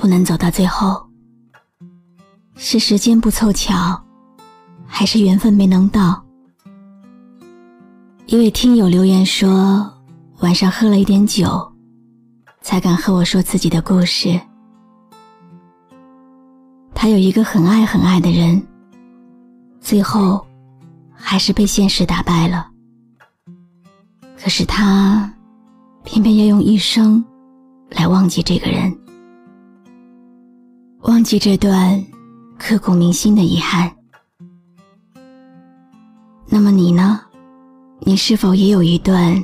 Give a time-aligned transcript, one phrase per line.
[0.00, 1.04] 不能走到最后？
[2.54, 4.00] 是时间不凑巧，
[4.86, 6.24] 还是缘分没能到？
[8.26, 9.92] 一位听友留言说，
[10.38, 11.72] 晚上喝了一点酒，
[12.60, 14.40] 才敢和我说自己的故事。
[16.94, 18.64] 他有一个很爱很爱的人，
[19.80, 20.46] 最后
[21.12, 22.70] 还是被现实打败了。
[24.40, 25.32] 可是他
[26.04, 27.24] 偏偏要用一生。
[27.92, 28.94] 来忘记这个人，
[31.02, 32.04] 忘记这段
[32.58, 33.90] 刻骨铭心的遗憾。
[36.46, 37.20] 那么你呢？
[38.00, 39.42] 你是否也有一段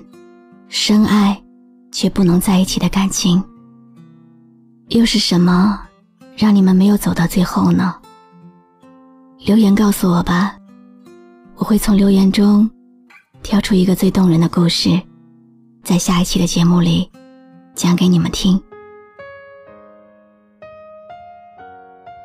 [0.68, 1.40] 深爱
[1.92, 3.42] 却不能在一起的感情？
[4.88, 5.80] 又是什么
[6.36, 7.94] 让你们没有走到最后呢？
[9.38, 10.56] 留言告诉我吧，
[11.56, 12.68] 我会从留言中
[13.42, 15.00] 挑出一个最动人的故事，
[15.84, 17.08] 在下一期的节目里。
[17.74, 18.60] 讲给你们听。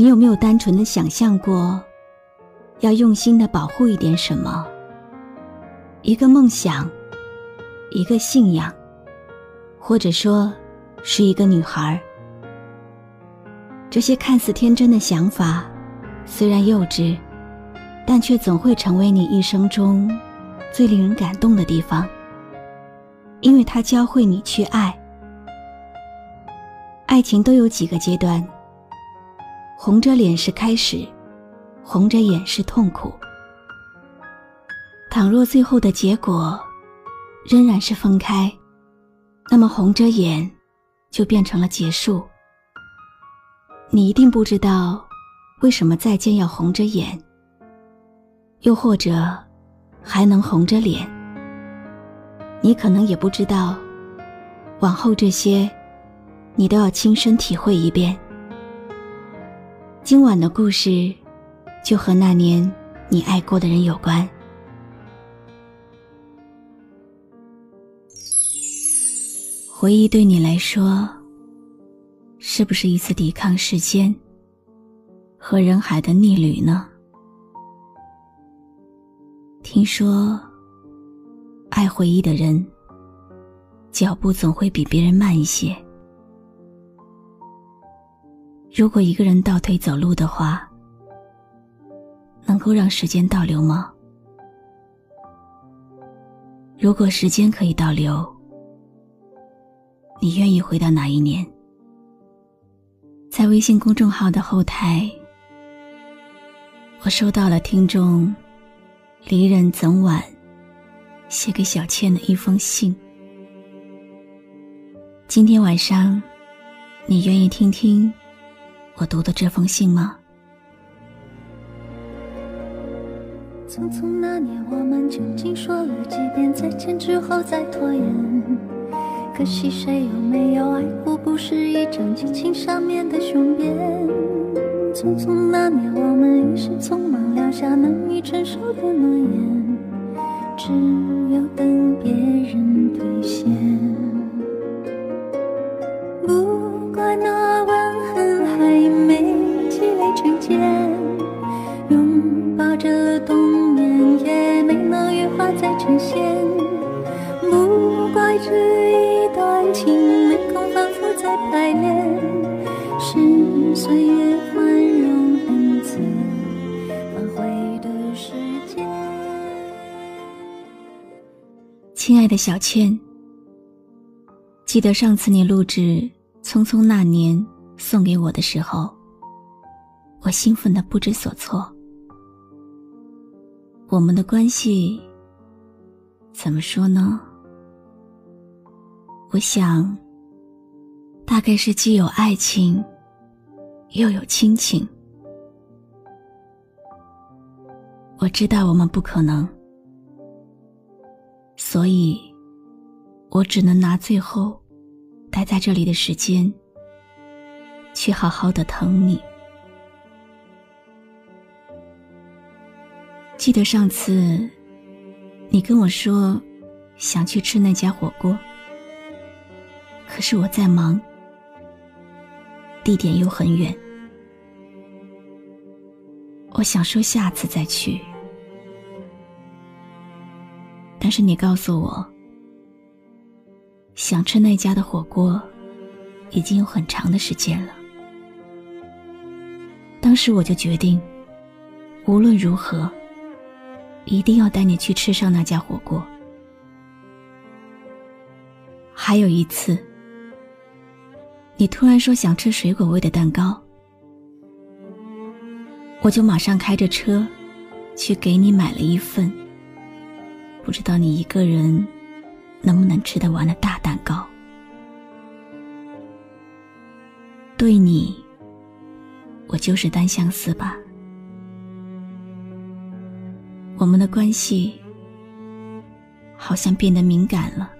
[0.00, 1.82] 你有没有单纯的想象过，
[2.78, 4.64] 要用心的保护一点什么？
[6.02, 6.88] 一个梦想，
[7.90, 8.72] 一个信仰，
[9.76, 10.52] 或者说，
[11.02, 12.00] 是一个女孩。
[13.90, 15.64] 这些看似天真的想法，
[16.24, 17.18] 虽然幼稚，
[18.06, 20.08] 但却总会成为你一生中
[20.72, 22.08] 最令人感动的地方，
[23.40, 24.96] 因为它教会你去爱。
[27.06, 28.46] 爱情都有几个阶段，
[29.80, 31.06] 红着脸是开始，
[31.84, 33.12] 红着眼是痛苦。
[35.08, 36.58] 倘若最后的结果
[37.48, 38.52] 仍然是分开，
[39.48, 40.50] 那么红着眼
[41.12, 42.26] 就变成了结束。
[43.88, 45.06] 你一定不知道
[45.60, 47.16] 为什么再见要红着眼，
[48.62, 49.32] 又或者
[50.02, 51.08] 还能红着脸。
[52.60, 53.76] 你可能也不知道，
[54.80, 55.70] 往后这些。
[56.56, 58.18] 你都要亲身体会一遍。
[60.08, 61.14] 今晚的故事，
[61.84, 62.72] 就和那年
[63.10, 64.26] 你爱过的人有关。
[69.70, 71.06] 回忆对你来说，
[72.38, 74.16] 是不是一次抵抗时间
[75.36, 76.88] 和人海的逆旅呢？
[79.62, 80.40] 听说，
[81.68, 82.66] 爱回忆的人，
[83.92, 85.76] 脚步总会比别人慢一些。
[88.78, 90.70] 如果一个人倒退走路的话，
[92.46, 93.92] 能够让时间倒流吗？
[96.78, 98.24] 如果时间可以倒流，
[100.20, 101.44] 你愿意回到哪一年？
[103.28, 105.10] 在微信公众号的后台，
[107.02, 108.32] 我收到了听众
[109.24, 110.22] 离人怎晚
[111.28, 112.94] 写给小倩的一封信。
[115.26, 116.22] 今天晚上，
[117.06, 118.12] 你愿意听听？
[119.00, 120.16] 我读的这封信吗？
[123.68, 128.02] 匆匆那年，我们究竟说了几遍再见之后再拖延？
[129.36, 131.16] 可惜谁有没有爱过？
[131.16, 133.72] 不是一张激情上面的雄辩。
[134.92, 139.78] 匆匆那年，我们一时匆忙撂下难以承受的诺言，
[140.56, 140.72] 只
[141.32, 143.57] 有等别人兑现。
[155.56, 156.16] 再呈现。
[157.40, 162.20] 不怪这一段情没空反复再排练，
[162.98, 164.66] 是岁月宽
[165.00, 165.98] 容恩赐，
[167.14, 168.32] 反悔的时
[168.66, 168.86] 间。
[171.94, 172.98] 亲爱的小倩，
[174.66, 175.80] 记得上次你录制
[176.42, 177.36] 《匆匆那年》
[177.76, 178.90] 送给我的时候。
[180.20, 181.72] 我兴奋的不知所措。
[183.88, 185.00] 我们的关系
[186.40, 187.20] 怎么说呢？
[189.32, 189.98] 我想，
[191.26, 192.82] 大概是既有爱情，
[193.94, 194.88] 又有亲情。
[198.20, 199.48] 我知道我们不可能，
[201.56, 202.16] 所以，
[203.30, 204.62] 我只能拿最后
[205.32, 206.54] 待在这里的时间，
[207.92, 209.20] 去好好的疼你。
[213.36, 214.48] 记得上次，
[215.50, 216.40] 你跟我说
[216.96, 218.38] 想去吃那家火锅，
[220.06, 221.00] 可是我在忙，
[222.84, 223.74] 地点又很远。
[226.50, 228.00] 我想说下次再去，
[230.98, 232.06] 但是你告诉我，
[233.94, 235.40] 想吃那家的火锅
[236.30, 237.72] 已经有很长的时间了。
[240.00, 241.00] 当时我就决定，
[242.06, 242.90] 无论如何，
[244.08, 246.04] 一定要带你去吃上那家火锅。
[248.92, 249.78] 还有一次，
[251.56, 253.60] 你突然说想吃水果味的蛋糕。
[256.00, 257.26] 我就马上开着车，
[257.96, 259.32] 去给你买了一份。
[260.64, 261.86] 不知道你一个人
[262.60, 264.26] 能不能吃得完的大蛋糕。
[267.56, 268.14] 对你，
[269.48, 270.76] 我就是单相思吧。
[273.78, 274.74] 我们的关系
[276.36, 277.70] 好像变得敏感了。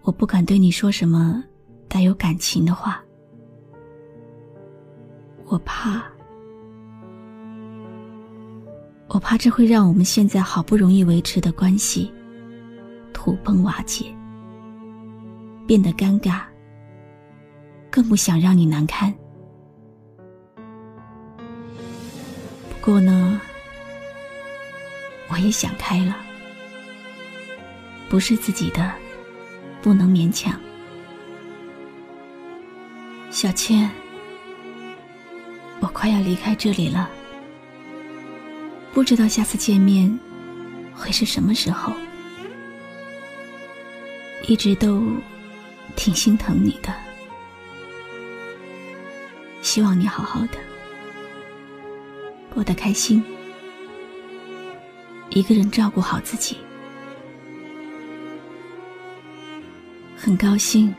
[0.00, 1.44] 我不敢对你说什么
[1.86, 3.04] 带有感情的话，
[5.44, 6.02] 我怕。
[9.08, 12.10] 我怕这会让我们现在好不容易维持的关系
[13.12, 14.06] 土崩瓦解，
[15.66, 16.40] 变得尴尬。
[17.90, 19.12] 更不想让你难堪。
[20.56, 20.62] 不
[22.82, 23.38] 过呢，
[25.32, 26.14] 我也想开了，
[28.10, 28.92] 不是自己的，
[29.80, 30.60] 不能勉强。
[33.30, 33.90] 小倩，
[35.80, 37.08] 我快要离开这里了。
[38.92, 40.18] 不知道下次见面
[40.94, 41.94] 会是什么时候，
[44.46, 45.02] 一直都
[45.96, 46.92] 挺心疼你的，
[49.62, 50.58] 希望你好好的，
[52.52, 53.24] 过得开心，
[55.34, 56.56] 一个人照顾好自己。
[60.16, 60.94] 很高兴，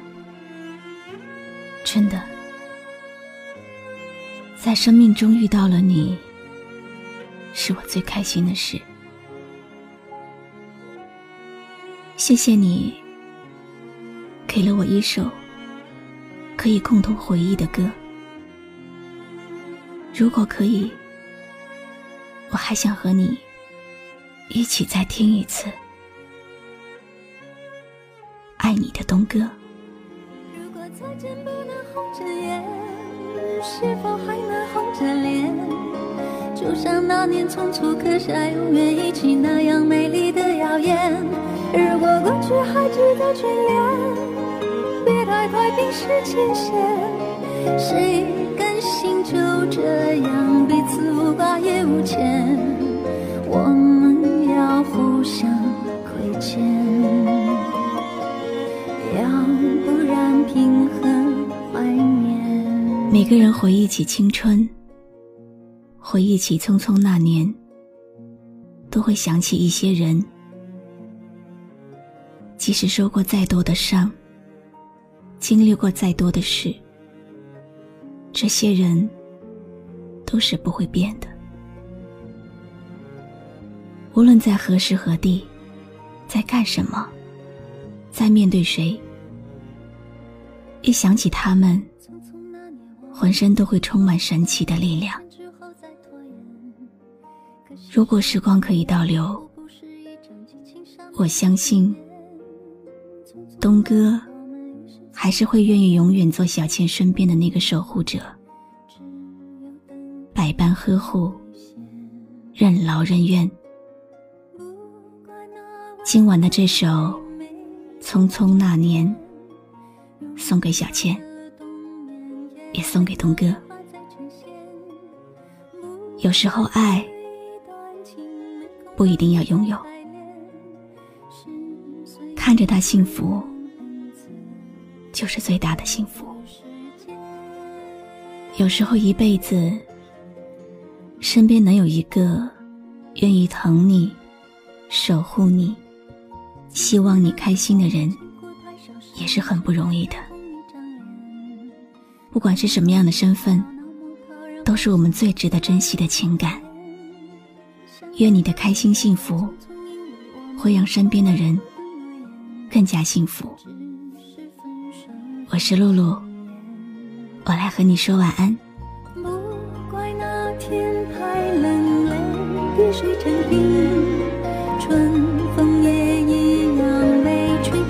[1.85, 2.21] 真的，
[4.57, 6.17] 在生命中遇到了你。
[7.55, 8.81] 是我最开心的事。
[12.17, 12.95] 谢谢你，
[14.47, 15.29] 给了我一首
[16.57, 17.87] 可以共同回忆的歌。
[20.15, 20.91] 如果可以，
[22.49, 23.37] 我还想和你
[24.49, 25.67] 一起再听一次
[28.57, 29.39] 《爱你的东哥》。
[30.55, 32.63] 如果再见不能红着眼，
[33.63, 35.51] 是否还能红着脸？
[36.55, 41.11] 就像那年匆促刻下永远一起那样美丽的谣言。
[41.73, 46.73] 如果过去还值得眷恋，别太快冰释前嫌。
[47.79, 48.25] 谁
[48.57, 49.33] 甘心就
[49.71, 52.92] 这样彼此无挂也无牵？
[55.23, 55.49] 我们要互相
[56.03, 56.59] 亏欠，
[59.15, 59.23] 要
[59.85, 60.99] 不然凭何
[61.71, 63.09] 怀念？
[63.09, 64.67] 每个人回忆起青春。
[65.97, 67.55] 回忆起匆匆那年，
[68.89, 70.21] 都会想起一些人。
[72.57, 74.11] 即使受过再多的伤，
[75.39, 76.75] 经历过再多的事，
[78.33, 79.09] 这些人
[80.25, 81.27] 都是不会变的。
[84.15, 85.43] 无论在何时何地，
[86.27, 87.09] 在干什么，
[88.11, 88.99] 在面对谁，
[90.83, 91.83] 一想起他们，
[93.11, 95.19] 浑身都会充满神奇的力量。
[97.91, 99.49] 如果时光可以倒流，
[101.15, 101.95] 我相信
[103.59, 104.19] 东哥
[105.11, 108.19] 还是会愿意永远做小倩身边的那个守护者，
[110.33, 111.33] 百般呵护，
[112.53, 113.49] 任劳任怨。
[116.03, 116.87] 今晚的这首
[118.01, 119.07] 《匆匆那年》
[120.37, 121.15] 送给小倩，
[122.73, 123.45] 也送给东哥。
[126.19, 127.03] 有时候爱。
[128.95, 129.75] 不一定要拥有，
[132.35, 133.41] 看着他幸福，
[135.11, 136.27] 就是最大的幸福。
[138.57, 139.71] 有时候，一辈子
[141.19, 142.47] 身边能有一个
[143.15, 144.13] 愿意疼你、
[144.89, 145.75] 守护你、
[146.73, 148.11] 希望你开心的人，
[149.15, 150.15] 也是很不容易的。
[152.31, 153.63] 不管是什么样的身份，
[154.65, 156.59] 都是我们最值得珍惜的情感。
[158.17, 159.47] 愿你的开心幸福，
[160.57, 161.59] 会让身边的人
[162.71, 163.55] 更加幸福。
[165.49, 166.19] 我是露露，
[167.45, 168.57] 我来和你说晚安。
[169.13, 169.21] 不
[169.91, 172.15] 怪那天太冷，泪
[172.75, 174.02] 滴水成冰，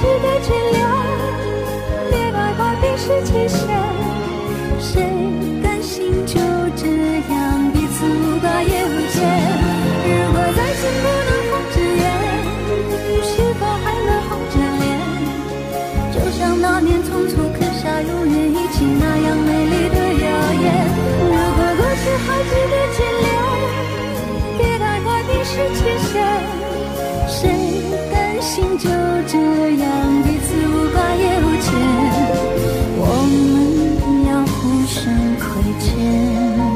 [0.00, 0.80] 值得眷恋，
[2.10, 3.58] 别太快冰释前嫌。
[4.80, 4.92] 谁
[5.62, 6.40] 甘心就
[6.74, 6.86] 这
[7.30, 8.99] 样彼此无挂也无
[35.02, 36.69] 山亏欠